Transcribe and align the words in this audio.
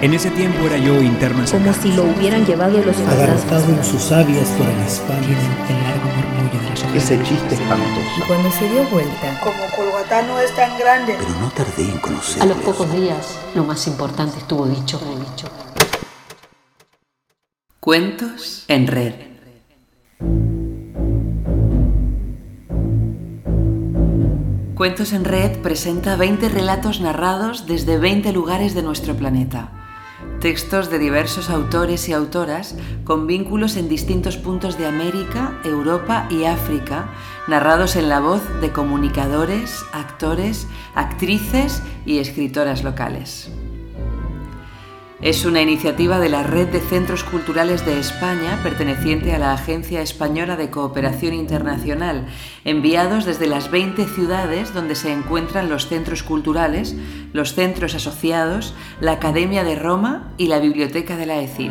En 0.00 0.12
ese 0.14 0.30
tiempo 0.30 0.66
era 0.66 0.76
yo 0.78 1.00
interno 1.00 1.44
Como 1.48 1.72
si 1.74 1.92
lo 1.92 2.02
hubieran 2.02 2.44
llevado 2.44 2.76
los 2.82 2.96
fantasmas. 2.96 3.68
en 3.68 3.84
sus 3.84 4.02
sabias 4.02 4.48
por 4.58 4.66
el 4.66 4.80
espacio. 4.80 5.36
el 5.68 5.82
largo 5.84 6.08
murmullo 6.16 6.60
de 6.60 6.70
las 6.70 6.94
Ese 7.04 7.22
chiste 7.22 7.54
espantoso. 7.54 8.00
Y 8.18 8.20
cuando 8.26 8.50
se 8.50 8.68
dio 8.68 8.82
vuelta. 8.88 9.40
Como 9.40 9.64
Colgatá 9.76 10.22
no 10.22 10.40
es 10.40 10.52
tan 10.56 10.76
grande. 10.76 11.14
Pero 11.16 11.30
no 11.40 11.48
tardé 11.50 11.84
en 11.84 11.98
conocerlo. 11.98 12.42
A 12.42 12.46
los 12.46 12.64
pocos 12.64 12.92
días, 12.92 13.38
lo 13.54 13.62
más 13.62 13.86
importante 13.86 14.38
estuvo 14.38 14.66
dicho, 14.66 14.98
dicho. 14.98 15.46
Cuentos 17.78 18.64
en 18.66 18.86
red. 18.88 19.31
Cuentos 24.82 25.12
en 25.12 25.24
Red 25.24 25.60
presenta 25.60 26.16
20 26.16 26.48
relatos 26.48 27.00
narrados 27.00 27.68
desde 27.68 27.98
20 27.98 28.32
lugares 28.32 28.74
de 28.74 28.82
nuestro 28.82 29.14
planeta. 29.14 29.70
Textos 30.40 30.90
de 30.90 30.98
diversos 30.98 31.50
autores 31.50 32.08
y 32.08 32.12
autoras 32.12 32.74
con 33.04 33.28
vínculos 33.28 33.76
en 33.76 33.88
distintos 33.88 34.38
puntos 34.38 34.78
de 34.78 34.86
América, 34.86 35.60
Europa 35.64 36.26
y 36.30 36.46
África, 36.46 37.12
narrados 37.46 37.94
en 37.94 38.08
la 38.08 38.18
voz 38.18 38.42
de 38.60 38.72
comunicadores, 38.72 39.84
actores, 39.92 40.66
actrices 40.96 41.80
y 42.04 42.18
escritoras 42.18 42.82
locales. 42.82 43.52
Es 45.22 45.44
una 45.44 45.62
iniciativa 45.62 46.18
de 46.18 46.28
la 46.28 46.42
Red 46.42 46.70
de 46.70 46.80
Centros 46.80 47.22
Culturales 47.22 47.86
de 47.86 47.96
España, 48.00 48.58
perteneciente 48.64 49.32
a 49.32 49.38
la 49.38 49.52
Agencia 49.52 50.02
Española 50.02 50.56
de 50.56 50.68
Cooperación 50.68 51.32
Internacional, 51.32 52.26
enviados 52.64 53.24
desde 53.24 53.46
las 53.46 53.70
20 53.70 54.04
ciudades 54.06 54.74
donde 54.74 54.96
se 54.96 55.12
encuentran 55.12 55.68
los 55.68 55.86
centros 55.86 56.24
culturales, 56.24 56.96
los 57.32 57.54
centros 57.54 57.94
asociados, 57.94 58.74
la 59.00 59.12
Academia 59.12 59.62
de 59.62 59.76
Roma 59.76 60.32
y 60.38 60.48
la 60.48 60.58
Biblioteca 60.58 61.16
de 61.16 61.26
la 61.26 61.40
ECID. 61.40 61.70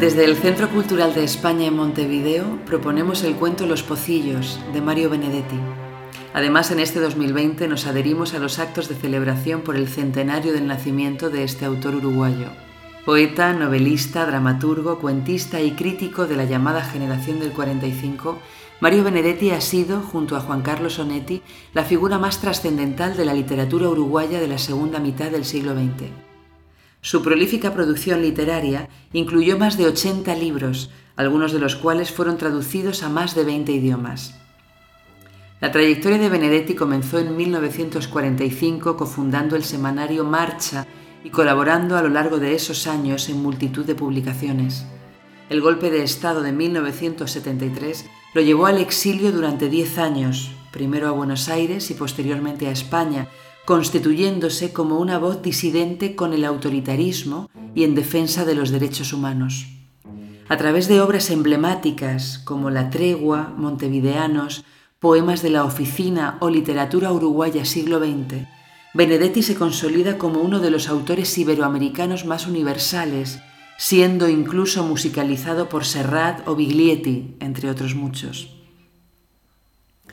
Desde 0.00 0.24
el 0.24 0.34
Centro 0.34 0.70
Cultural 0.70 1.14
de 1.14 1.22
España 1.22 1.66
en 1.66 1.76
Montevideo 1.76 2.58
proponemos 2.66 3.22
el 3.22 3.36
cuento 3.36 3.66
Los 3.66 3.84
Pocillos 3.84 4.58
de 4.72 4.80
Mario 4.80 5.08
Benedetti. 5.08 5.81
Además, 6.34 6.70
en 6.70 6.80
este 6.80 6.98
2020 7.00 7.68
nos 7.68 7.86
adherimos 7.86 8.32
a 8.34 8.38
los 8.38 8.58
actos 8.58 8.88
de 8.88 8.94
celebración 8.94 9.60
por 9.60 9.76
el 9.76 9.88
centenario 9.88 10.52
del 10.52 10.66
nacimiento 10.66 11.28
de 11.28 11.44
este 11.44 11.64
autor 11.66 11.96
uruguayo. 11.96 12.48
Poeta, 13.04 13.52
novelista, 13.52 14.24
dramaturgo, 14.24 14.98
cuentista 14.98 15.60
y 15.60 15.72
crítico 15.72 16.26
de 16.26 16.36
la 16.36 16.44
llamada 16.44 16.82
generación 16.84 17.40
del 17.40 17.52
45, 17.52 18.38
Mario 18.80 19.04
Benedetti 19.04 19.50
ha 19.50 19.60
sido, 19.60 20.00
junto 20.00 20.36
a 20.36 20.40
Juan 20.40 20.62
Carlos 20.62 20.98
Onetti, 20.98 21.42
la 21.74 21.84
figura 21.84 22.18
más 22.18 22.40
trascendental 22.40 23.16
de 23.16 23.24
la 23.24 23.34
literatura 23.34 23.88
uruguaya 23.88 24.40
de 24.40 24.48
la 24.48 24.58
segunda 24.58 25.00
mitad 25.00 25.30
del 25.30 25.44
siglo 25.44 25.74
XX. 25.74 26.10
Su 27.00 27.22
prolífica 27.22 27.74
producción 27.74 28.22
literaria 28.22 28.88
incluyó 29.12 29.58
más 29.58 29.76
de 29.76 29.86
80 29.86 30.34
libros, 30.36 30.90
algunos 31.16 31.52
de 31.52 31.58
los 31.58 31.76
cuales 31.76 32.10
fueron 32.10 32.38
traducidos 32.38 33.02
a 33.02 33.08
más 33.08 33.34
de 33.34 33.44
20 33.44 33.72
idiomas. 33.72 34.34
La 35.62 35.70
trayectoria 35.70 36.18
de 36.18 36.28
Benedetti 36.28 36.74
comenzó 36.74 37.20
en 37.20 37.36
1945 37.36 38.96
cofundando 38.96 39.54
el 39.54 39.62
semanario 39.62 40.24
Marcha 40.24 40.88
y 41.22 41.30
colaborando 41.30 41.96
a 41.96 42.02
lo 42.02 42.08
largo 42.08 42.40
de 42.40 42.56
esos 42.56 42.88
años 42.88 43.28
en 43.28 43.40
multitud 43.40 43.84
de 43.84 43.94
publicaciones. 43.94 44.84
El 45.48 45.60
golpe 45.60 45.92
de 45.92 46.02
Estado 46.02 46.42
de 46.42 46.50
1973 46.50 48.06
lo 48.34 48.40
llevó 48.40 48.66
al 48.66 48.78
exilio 48.78 49.30
durante 49.30 49.68
10 49.68 49.98
años, 49.98 50.50
primero 50.72 51.06
a 51.06 51.12
Buenos 51.12 51.48
Aires 51.48 51.92
y 51.92 51.94
posteriormente 51.94 52.66
a 52.66 52.72
España, 52.72 53.28
constituyéndose 53.64 54.72
como 54.72 54.98
una 54.98 55.18
voz 55.18 55.42
disidente 55.42 56.16
con 56.16 56.32
el 56.32 56.44
autoritarismo 56.44 57.48
y 57.72 57.84
en 57.84 57.94
defensa 57.94 58.44
de 58.44 58.56
los 58.56 58.72
derechos 58.72 59.12
humanos. 59.12 59.68
A 60.48 60.56
través 60.56 60.88
de 60.88 61.00
obras 61.00 61.30
emblemáticas 61.30 62.38
como 62.44 62.68
La 62.68 62.90
Tregua, 62.90 63.54
Montevideanos, 63.56 64.64
poemas 65.02 65.42
de 65.42 65.50
la 65.50 65.64
oficina 65.64 66.38
o 66.38 66.48
literatura 66.48 67.10
uruguaya 67.10 67.64
siglo 67.64 67.98
XX, 67.98 68.46
Benedetti 68.94 69.42
se 69.42 69.56
consolida 69.56 70.16
como 70.16 70.40
uno 70.40 70.60
de 70.60 70.70
los 70.70 70.88
autores 70.88 71.36
iberoamericanos 71.36 72.24
más 72.24 72.46
universales, 72.46 73.40
siendo 73.76 74.28
incluso 74.28 74.84
musicalizado 74.84 75.68
por 75.68 75.84
Serrat 75.84 76.46
o 76.46 76.54
Biglietti, 76.54 77.34
entre 77.40 77.68
otros 77.68 77.96
muchos. 77.96 78.54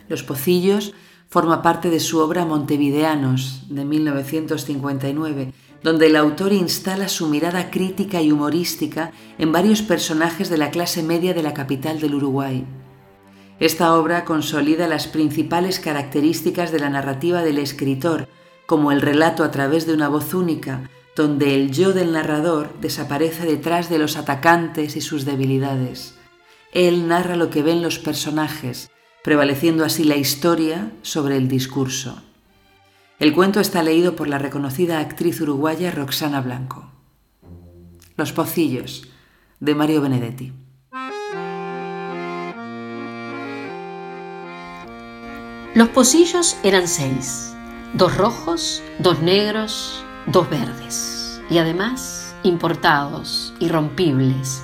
Los 0.07 0.23
Pocillos 0.23 0.95
forma 1.29 1.61
parte 1.61 1.91
de 1.91 1.99
su 1.99 2.17
obra 2.17 2.43
Montevideanos, 2.45 3.65
de 3.69 3.85
1959, 3.85 5.53
donde 5.83 6.07
el 6.07 6.15
autor 6.15 6.51
instala 6.51 7.09
su 7.09 7.27
mirada 7.27 7.69
crítica 7.69 8.23
y 8.23 8.31
humorística 8.31 9.11
en 9.37 9.51
varios 9.51 9.83
personajes 9.83 10.49
de 10.49 10.57
la 10.57 10.71
clase 10.71 11.03
media 11.03 11.35
de 11.35 11.43
la 11.43 11.53
capital 11.53 11.99
del 11.99 12.15
Uruguay. 12.15 12.65
Esta 13.59 13.93
obra 13.95 14.23
consolida 14.23 14.87
las 14.87 15.07
principales 15.07 15.79
características 15.79 16.71
de 16.71 16.79
la 16.79 16.89
narrativa 16.89 17.43
del 17.43 17.57
escritor, 17.57 18.29
como 18.65 18.91
el 18.91 19.01
relato 19.01 19.43
a 19.43 19.51
través 19.51 19.85
de 19.85 19.93
una 19.93 20.07
voz 20.07 20.33
única, 20.33 20.89
donde 21.15 21.55
el 21.55 21.71
yo 21.71 21.91
del 21.91 22.13
narrador 22.13 22.73
desaparece 22.79 23.45
detrás 23.45 23.89
de 23.89 23.99
los 23.99 24.15
atacantes 24.15 24.95
y 24.95 25.01
sus 25.01 25.25
debilidades. 25.25 26.15
Él 26.71 27.09
narra 27.09 27.35
lo 27.35 27.49
que 27.49 27.61
ven 27.61 27.81
los 27.81 27.99
personajes, 27.99 28.91
prevaleciendo 29.23 29.83
así 29.83 30.05
la 30.05 30.15
historia 30.15 30.93
sobre 31.01 31.35
el 31.35 31.49
discurso. 31.49 32.21
El 33.19 33.33
cuento 33.33 33.59
está 33.59 33.83
leído 33.83 34.15
por 34.15 34.29
la 34.29 34.37
reconocida 34.37 34.99
actriz 34.99 35.41
uruguaya 35.41 35.91
Roxana 35.91 36.39
Blanco. 36.39 36.89
Los 38.15 38.31
Pocillos, 38.31 39.09
de 39.59 39.75
Mario 39.75 39.99
Benedetti. 40.01 40.53
Los 45.75 45.89
pocillos 45.89 46.57
eran 46.63 46.87
seis, 46.87 47.53
dos 47.93 48.17
rojos, 48.17 48.81
dos 48.97 49.19
negros, 49.19 50.03
dos 50.25 50.49
verdes, 50.49 51.39
y 51.47 51.59
además 51.59 52.35
importados, 52.41 53.53
irrompibles, 53.59 54.63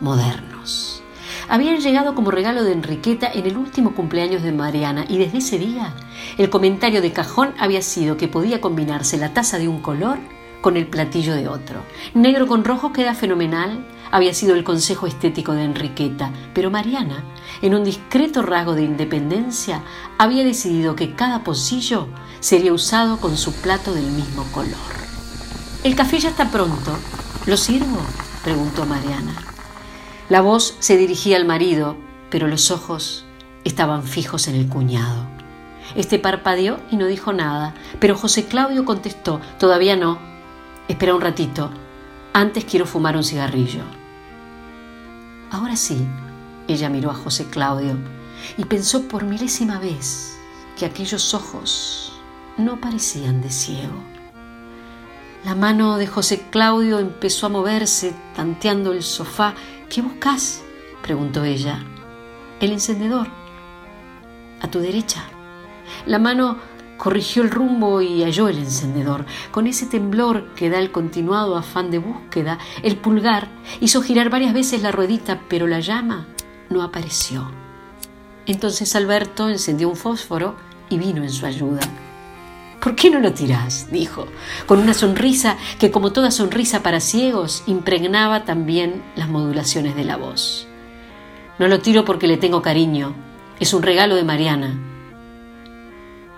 modernos. 0.00 1.02
Habían 1.50 1.80
llegado 1.80 2.14
como 2.14 2.30
regalo 2.30 2.64
de 2.64 2.72
Enriqueta 2.72 3.30
en 3.30 3.44
el 3.44 3.58
último 3.58 3.94
cumpleaños 3.94 4.42
de 4.42 4.52
Mariana 4.52 5.04
y 5.06 5.18
desde 5.18 5.38
ese 5.38 5.58
día 5.58 5.92
el 6.38 6.48
comentario 6.48 7.02
de 7.02 7.12
cajón 7.12 7.52
había 7.58 7.82
sido 7.82 8.16
que 8.16 8.26
podía 8.26 8.62
combinarse 8.62 9.18
la 9.18 9.34
taza 9.34 9.58
de 9.58 9.68
un 9.68 9.82
color 9.82 10.16
con 10.62 10.78
el 10.78 10.86
platillo 10.86 11.34
de 11.34 11.48
otro. 11.48 11.82
Negro 12.14 12.46
con 12.46 12.64
rojo 12.64 12.94
queda 12.94 13.14
fenomenal, 13.14 13.84
había 14.10 14.34
sido 14.34 14.54
el 14.54 14.64
consejo 14.64 15.06
estético 15.06 15.52
de 15.52 15.64
Enriqueta, 15.64 16.32
pero 16.54 16.70
Mariana, 16.70 17.24
en 17.62 17.74
un 17.74 17.84
discreto 17.84 18.42
rasgo 18.42 18.74
de 18.74 18.82
independencia, 18.82 19.82
había 20.18 20.44
decidido 20.44 20.96
que 20.96 21.14
cada 21.14 21.44
pocillo 21.44 22.08
sería 22.40 22.72
usado 22.72 23.18
con 23.18 23.36
su 23.36 23.52
plato 23.52 23.94
del 23.94 24.06
mismo 24.06 24.44
color. 24.52 24.74
El 25.84 25.94
café 25.94 26.18
ya 26.18 26.30
está 26.30 26.50
pronto. 26.50 26.96
¿Lo 27.46 27.56
sirvo? 27.56 27.98
preguntó 28.42 28.86
Mariana. 28.86 29.36
La 30.28 30.40
voz 30.40 30.76
se 30.80 30.96
dirigía 30.96 31.36
al 31.36 31.44
marido, 31.44 31.96
pero 32.30 32.48
los 32.48 32.70
ojos 32.70 33.24
estaban 33.64 34.02
fijos 34.02 34.48
en 34.48 34.56
el 34.56 34.68
cuñado. 34.68 35.26
Este 35.94 36.18
parpadeó 36.18 36.78
y 36.90 36.96
no 36.96 37.06
dijo 37.06 37.32
nada, 37.32 37.74
pero 38.00 38.16
José 38.16 38.46
Claudio 38.46 38.84
contestó, 38.84 39.40
todavía 39.58 39.96
no. 39.96 40.18
Espera 40.88 41.14
un 41.14 41.20
ratito, 41.20 41.70
antes 42.32 42.64
quiero 42.64 42.86
fumar 42.86 43.16
un 43.16 43.24
cigarrillo. 43.24 43.82
Ahora 45.50 45.76
sí, 45.76 46.06
ella 46.68 46.88
miró 46.88 47.10
a 47.10 47.14
José 47.14 47.46
Claudio 47.46 47.96
y 48.56 48.64
pensó 48.64 49.08
por 49.08 49.24
milésima 49.24 49.78
vez 49.78 50.36
que 50.76 50.86
aquellos 50.86 51.34
ojos 51.34 52.12
no 52.56 52.80
parecían 52.80 53.40
de 53.40 53.50
ciego. 53.50 53.94
La 55.44 55.54
mano 55.54 55.96
de 55.96 56.08
José 56.08 56.46
Claudio 56.50 56.98
empezó 56.98 57.46
a 57.46 57.50
moverse, 57.50 58.14
tanteando 58.34 58.92
el 58.92 59.02
sofá. 59.02 59.54
¿Qué 59.88 60.02
buscas? 60.02 60.62
preguntó 61.02 61.44
ella. 61.44 61.84
El 62.58 62.72
encendedor. 62.72 63.28
A 64.60 64.68
tu 64.68 64.80
derecha. 64.80 65.22
La 66.04 66.18
mano 66.18 66.58
corrigió 66.96 67.42
el 67.42 67.50
rumbo 67.50 68.00
y 68.00 68.22
halló 68.22 68.48
el 68.48 68.58
encendedor. 68.58 69.26
Con 69.50 69.66
ese 69.66 69.86
temblor 69.86 70.54
que 70.54 70.70
da 70.70 70.78
el 70.78 70.92
continuado 70.92 71.56
afán 71.56 71.90
de 71.90 71.98
búsqueda, 71.98 72.58
el 72.82 72.96
pulgar 72.96 73.48
hizo 73.80 74.02
girar 74.02 74.30
varias 74.30 74.54
veces 74.54 74.82
la 74.82 74.92
ruedita, 74.92 75.40
pero 75.48 75.66
la 75.66 75.80
llama 75.80 76.26
no 76.70 76.82
apareció. 76.82 77.50
Entonces 78.46 78.94
Alberto 78.94 79.48
encendió 79.48 79.88
un 79.88 79.96
fósforo 79.96 80.56
y 80.88 80.98
vino 80.98 81.22
en 81.22 81.30
su 81.30 81.46
ayuda. 81.46 81.80
¿Por 82.80 82.94
qué 82.94 83.10
no 83.10 83.18
lo 83.18 83.32
tirás? 83.32 83.90
dijo, 83.90 84.26
con 84.66 84.78
una 84.78 84.94
sonrisa 84.94 85.56
que, 85.80 85.90
como 85.90 86.12
toda 86.12 86.30
sonrisa 86.30 86.82
para 86.82 87.00
ciegos, 87.00 87.64
impregnaba 87.66 88.44
también 88.44 89.02
las 89.16 89.28
modulaciones 89.28 89.96
de 89.96 90.04
la 90.04 90.16
voz. 90.16 90.68
No 91.58 91.68
lo 91.68 91.80
tiro 91.80 92.04
porque 92.04 92.28
le 92.28 92.36
tengo 92.36 92.62
cariño. 92.62 93.14
Es 93.58 93.72
un 93.72 93.82
regalo 93.82 94.14
de 94.14 94.24
Mariana. 94.24 94.95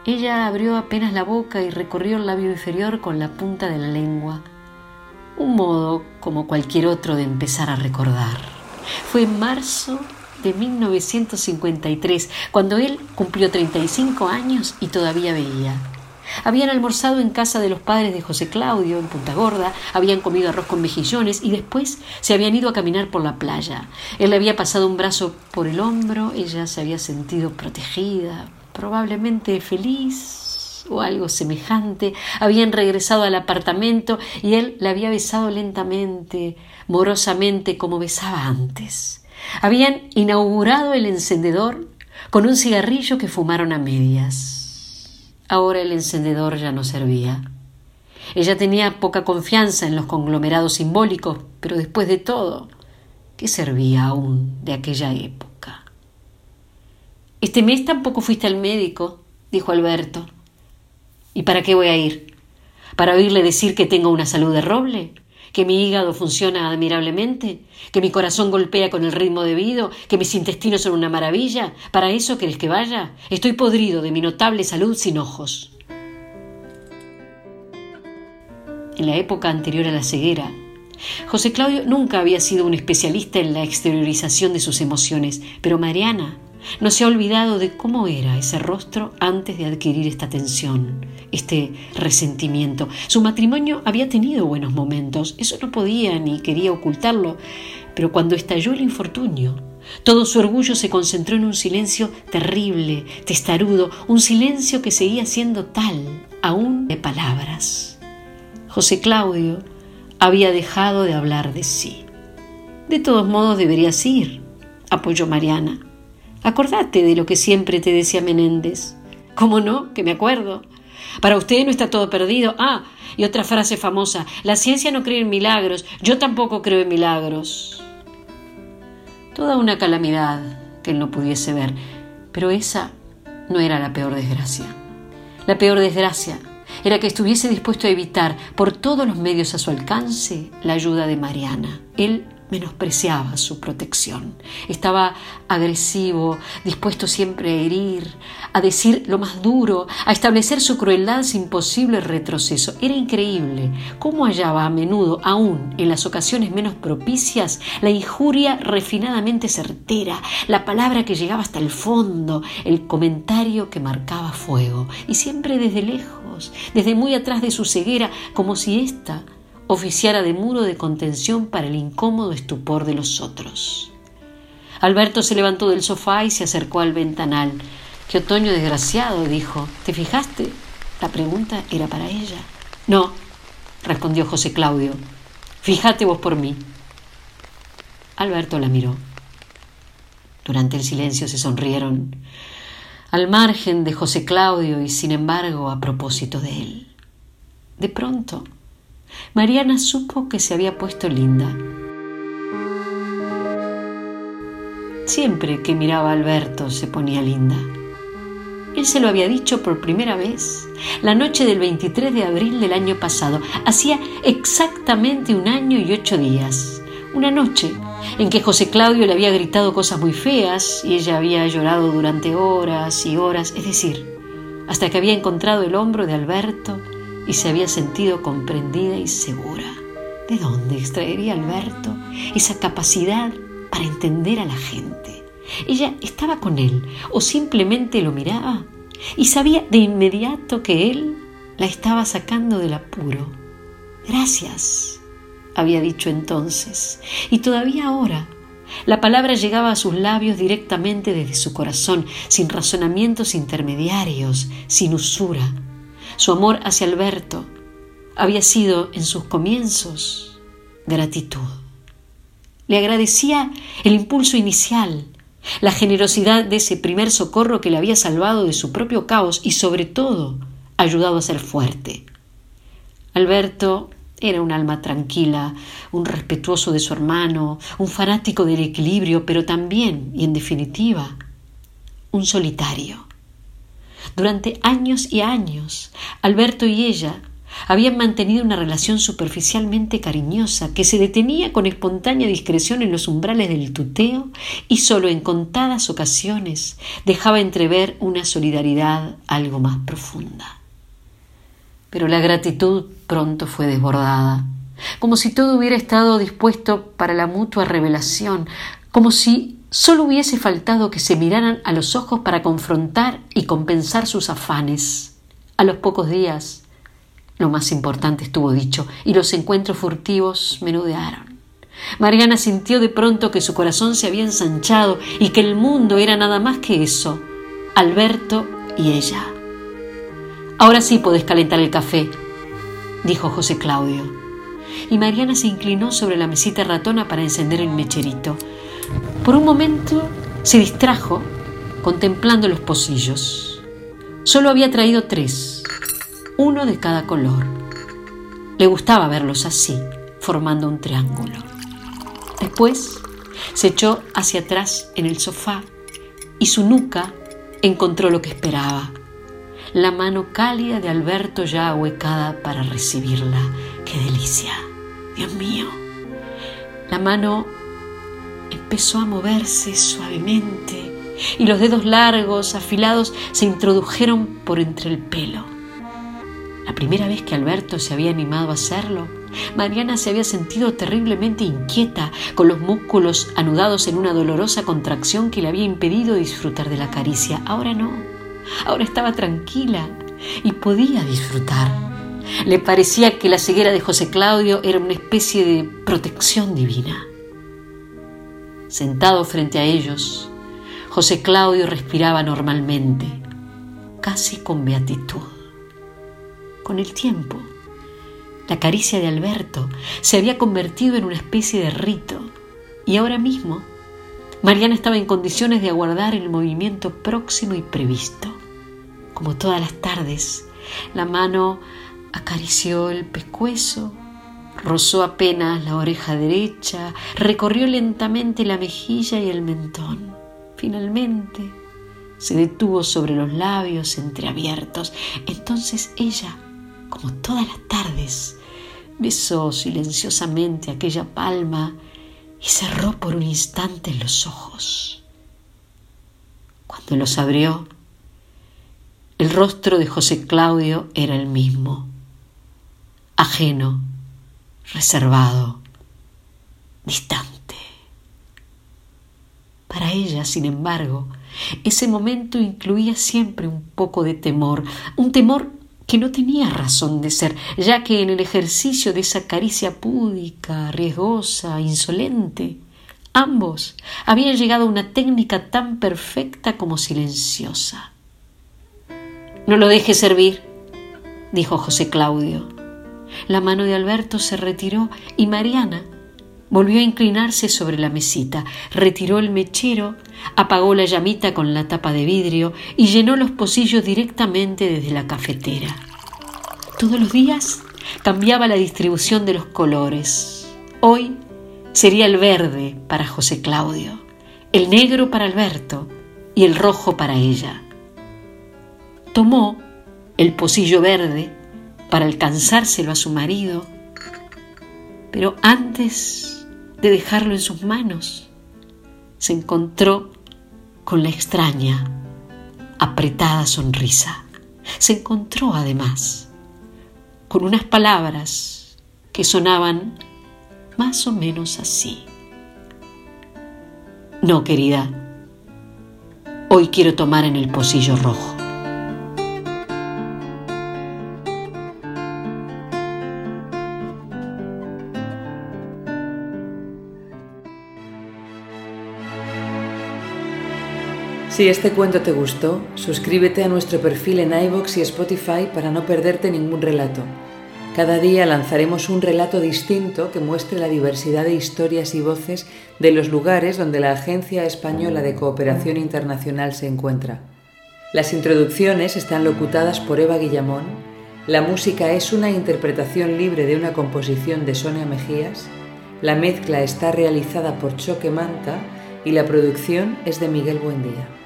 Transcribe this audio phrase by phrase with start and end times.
[0.08, 3.88] Ella abrió apenas la boca y recorrió el labio inferior con la punta de la
[3.88, 4.40] lengua.
[5.36, 8.38] Un modo como cualquier otro de empezar a recordar.
[9.12, 10.00] Fue en marzo
[10.42, 15.76] de 1953, cuando él cumplió 35 años y todavía veía.
[16.42, 20.48] Habían almorzado en casa de los padres de José Claudio, en Punta Gorda, habían comido
[20.48, 23.90] arroz con mejillones y después se habían ido a caminar por la playa.
[24.18, 28.48] Él le había pasado un brazo por el hombro, ella se había sentido protegida,
[28.78, 32.14] probablemente feliz o algo semejante.
[32.38, 39.24] Habían regresado al apartamento y él la había besado lentamente, morosamente, como besaba antes.
[39.62, 41.88] Habían inaugurado el encendedor
[42.30, 45.32] con un cigarrillo que fumaron a medias.
[45.48, 47.50] Ahora el encendedor ya no servía.
[48.36, 52.68] Ella tenía poca confianza en los conglomerados simbólicos, pero después de todo,
[53.36, 55.87] ¿qué servía aún de aquella época?
[57.40, 59.20] Este mes tampoco fuiste al médico,
[59.52, 60.26] dijo Alberto.
[61.34, 62.34] ¿Y para qué voy a ir?
[62.96, 65.12] ¿Para oírle decir que tengo una salud de roble?
[65.52, 70.34] que mi hígado funciona admirablemente, que mi corazón golpea con el ritmo debido, que mis
[70.34, 71.72] intestinos son una maravilla.
[71.90, 73.12] ¿Para eso querés que vaya?
[73.30, 75.72] Estoy podrido de mi notable salud sin ojos.
[78.96, 80.52] En la época anterior a la ceguera,
[81.28, 86.36] José Claudio nunca había sido un especialista en la exteriorización de sus emociones, pero Mariana
[86.80, 91.72] no se ha olvidado de cómo era ese rostro antes de adquirir esta tensión, este
[91.94, 92.88] resentimiento.
[93.06, 97.36] Su matrimonio había tenido buenos momentos, eso no podía ni quería ocultarlo,
[97.94, 99.56] pero cuando estalló el infortunio,
[100.02, 105.64] todo su orgullo se concentró en un silencio terrible, testarudo, un silencio que seguía siendo
[105.66, 107.98] tal, aún de palabras.
[108.68, 109.58] José Claudio
[110.18, 112.04] había dejado de hablar de sí.
[112.88, 114.40] De todos modos deberías ir,
[114.90, 115.87] apoyó Mariana.
[116.42, 118.94] Acordate de lo que siempre te decía Menéndez.
[119.34, 119.92] ¿Cómo no?
[119.94, 120.62] Que me acuerdo.
[121.20, 122.54] Para usted no está todo perdido.
[122.58, 122.84] Ah,
[123.16, 124.26] y otra frase famosa.
[124.42, 125.84] La ciencia no cree en milagros.
[126.02, 127.82] Yo tampoco creo en milagros.
[129.34, 130.40] Toda una calamidad
[130.82, 131.74] que él no pudiese ver.
[132.32, 132.92] Pero esa
[133.48, 134.66] no era la peor desgracia.
[135.46, 136.38] La peor desgracia
[136.84, 141.06] era que estuviese dispuesto a evitar por todos los medios a su alcance la ayuda
[141.06, 141.80] de Mariana.
[141.96, 144.34] Él menospreciaba su protección.
[144.68, 145.14] Estaba
[145.48, 148.14] agresivo, dispuesto siempre a herir,
[148.52, 152.74] a decir lo más duro, a establecer su crueldad sin posible retroceso.
[152.80, 159.48] Era increíble cómo hallaba a menudo, aún en las ocasiones menos propicias, la injuria refinadamente
[159.48, 165.58] certera, la palabra que llegaba hasta el fondo, el comentario que marcaba fuego, y siempre
[165.58, 169.24] desde lejos, desde muy atrás de su ceguera, como si ésta
[169.68, 173.92] oficiara de muro de contención para el incómodo estupor de los otros.
[174.80, 177.52] Alberto se levantó del sofá y se acercó al ventanal.
[178.08, 179.68] Qué otoño desgraciado, dijo.
[179.84, 180.50] ¿Te fijaste?
[181.02, 182.38] La pregunta era para ella.
[182.86, 183.12] No,
[183.84, 184.92] respondió José Claudio.
[185.60, 186.56] Fíjate vos por mí.
[188.16, 188.96] Alberto la miró.
[190.44, 192.16] Durante el silencio se sonrieron,
[193.10, 196.96] al margen de José Claudio y sin embargo a propósito de él.
[197.78, 198.44] De pronto,
[199.34, 201.54] Mariana supo que se había puesto linda.
[205.06, 207.56] Siempre que miraba a Alberto se ponía linda.
[208.76, 210.68] Él se lo había dicho por primera vez
[211.02, 213.40] la noche del 23 de abril del año pasado.
[213.64, 216.82] Hacía exactamente un año y ocho días.
[217.14, 217.72] Una noche
[218.18, 222.34] en que José Claudio le había gritado cosas muy feas y ella había llorado durante
[222.34, 224.04] horas y horas, es decir,
[224.68, 226.80] hasta que había encontrado el hombro de Alberto
[227.28, 229.74] y se había sentido comprendida y segura.
[230.28, 231.94] ¿De dónde extraería Alberto
[232.34, 233.32] esa capacidad
[233.70, 235.24] para entender a la gente?
[235.66, 238.64] Ella estaba con él o simplemente lo miraba
[239.16, 241.16] y sabía de inmediato que él
[241.56, 243.28] la estaba sacando del apuro.
[244.06, 245.00] Gracias,
[245.54, 248.26] había dicho entonces, y todavía ahora
[248.86, 255.52] la palabra llegaba a sus labios directamente desde su corazón, sin razonamientos intermediarios, sin usura,
[256.16, 257.44] su amor hacia Alberto
[258.16, 260.38] había sido en sus comienzos
[260.86, 261.40] gratitud.
[262.66, 263.50] Le agradecía
[263.84, 265.06] el impulso inicial,
[265.60, 269.52] la generosidad de ese primer socorro que le había salvado de su propio caos y
[269.52, 270.38] sobre todo
[270.76, 272.04] ayudado a ser fuerte.
[273.14, 275.54] Alberto era un alma tranquila,
[275.92, 281.16] un respetuoso de su hermano, un fanático del equilibrio, pero también, y en definitiva,
[282.10, 283.06] un solitario.
[284.18, 287.22] Durante años y años, Alberto y ella
[287.68, 293.48] habían mantenido una relación superficialmente cariñosa que se detenía con espontánea discreción en los umbrales
[293.48, 294.28] del tuteo
[294.66, 300.58] y solo en contadas ocasiones dejaba entrever una solidaridad algo más profunda.
[301.88, 304.44] Pero la gratitud pronto fue desbordada,
[304.98, 308.48] como si todo hubiera estado dispuesto para la mutua revelación,
[308.90, 314.06] como si solo hubiese faltado que se miraran a los ojos para confrontar y compensar
[314.06, 315.16] sus afanes.
[315.56, 316.62] A los pocos días,
[317.38, 321.38] lo más importante estuvo dicho, y los encuentros furtivos menudearon.
[321.98, 326.16] Mariana sintió de pronto que su corazón se había ensanchado y que el mundo era
[326.16, 327.20] nada más que eso,
[327.74, 328.46] Alberto
[328.76, 329.24] y ella.
[330.58, 332.10] Ahora sí podés calentar el café,
[333.04, 334.02] dijo José Claudio.
[334.90, 338.36] Y Mariana se inclinó sobre la mesita ratona para encender el mecherito.
[339.24, 340.08] Por un momento
[340.42, 341.22] se distrajo
[341.82, 343.62] contemplando los pocillos.
[344.24, 345.62] Solo había traído tres,
[346.36, 347.44] uno de cada color.
[348.58, 349.78] Le gustaba verlos así,
[350.20, 351.36] formando un triángulo.
[352.40, 353.00] Después
[353.54, 355.62] se echó hacia atrás en el sofá
[356.38, 357.12] y su nuca
[357.62, 358.90] encontró lo que esperaba.
[359.72, 363.40] La mano cálida de Alberto ya ahuecada para recibirla.
[363.84, 364.52] ¡Qué delicia!
[365.16, 365.66] Dios mío.
[366.90, 367.46] La mano
[368.68, 370.92] empezó a moverse suavemente
[371.38, 375.42] y los dedos largos, afilados, se introdujeron por entre el pelo.
[376.66, 379.08] La primera vez que Alberto se había animado a hacerlo,
[379.56, 385.40] Mariana se había sentido terriblemente inquieta, con los músculos anudados en una dolorosa contracción que
[385.40, 387.40] le había impedido disfrutar de la caricia.
[387.46, 387.90] Ahora no,
[388.66, 389.88] ahora estaba tranquila
[390.44, 391.70] y podía disfrutar.
[392.44, 397.06] Le parecía que la ceguera de José Claudio era una especie de protección divina.
[398.68, 400.28] Sentado frente a ellos,
[400.90, 403.06] José Claudio respiraba normalmente,
[404.02, 405.22] casi con beatitud.
[406.62, 407.38] Con el tiempo,
[408.46, 409.70] la caricia de Alberto
[410.02, 412.20] se había convertido en una especie de rito
[412.84, 413.62] y ahora mismo
[414.42, 418.28] Mariana estaba en condiciones de aguardar el movimiento próximo y previsto.
[419.14, 420.46] Como todas las tardes,
[420.92, 421.58] la mano
[422.12, 423.94] acarició el pescuezo,
[424.62, 430.16] rozó apenas la oreja derecha, recorrió lentamente la mejilla y el mentón.
[430.56, 431.50] Finalmente
[432.18, 434.92] se detuvo sobre los labios entreabiertos.
[435.26, 436.36] Entonces ella
[436.88, 438.36] como todas las tardes,
[438.98, 441.74] besó silenciosamente aquella palma
[442.40, 445.02] y cerró por un instante los ojos.
[446.66, 447.68] Cuando los abrió,
[449.18, 451.86] el rostro de José Claudio era el mismo,
[453.16, 453.80] ajeno,
[454.72, 455.60] reservado,
[456.84, 457.28] distante.
[459.66, 461.08] Para ella, sin embargo,
[461.64, 464.64] ese momento incluía siempre un poco de temor,
[464.96, 465.50] un temor
[465.86, 470.70] que no tenía razón de ser, ya que en el ejercicio de esa caricia púdica,
[470.70, 472.58] riesgosa, insolente,
[473.14, 477.92] ambos habían llegado a una técnica tan perfecta como silenciosa.
[479.46, 480.42] No lo deje servir,
[481.32, 482.57] dijo José Claudio.
[483.26, 485.82] La mano de Alberto se retiró y Mariana
[486.50, 489.96] Volvió a inclinarse sobre la mesita, retiró el mechero,
[490.34, 495.06] apagó la llamita con la tapa de vidrio y llenó los pocillos directamente desde la
[495.06, 495.76] cafetera.
[496.78, 497.62] Todos los días
[498.02, 500.48] cambiaba la distribución de los colores.
[500.80, 501.16] Hoy
[501.72, 504.00] sería el verde para José Claudio,
[504.52, 505.86] el negro para Alberto
[506.34, 507.62] y el rojo para ella.
[509.12, 509.58] Tomó
[510.16, 511.30] el pocillo verde
[511.90, 513.66] para alcanzárselo a su marido,
[515.10, 516.46] pero antes
[516.80, 518.28] de dejarlo en sus manos,
[519.18, 520.10] se encontró
[520.84, 521.84] con la extraña,
[522.78, 524.24] apretada sonrisa.
[524.78, 526.28] Se encontró además
[527.26, 528.76] con unas palabras
[529.12, 529.98] que sonaban
[530.76, 532.04] más o menos así.
[534.22, 534.88] No, querida,
[536.48, 538.37] hoy quiero tomar en el pocillo rojo.
[551.38, 555.86] Si este cuento te gustó, suscríbete a nuestro perfil en iVoox y Spotify para no
[555.86, 557.02] perderte ningún relato.
[557.76, 562.48] Cada día lanzaremos un relato distinto que muestre la diversidad de historias y voces
[562.80, 567.20] de los lugares donde la Agencia Española de Cooperación Internacional se encuentra.
[567.92, 570.64] Las introducciones están locutadas por Eva Guillamón,
[571.28, 575.46] la música es una interpretación libre de una composición de Sonia Mejías,
[576.02, 578.58] la mezcla está realizada por Choque Manta
[579.04, 581.17] y la producción es de Miguel Buendía.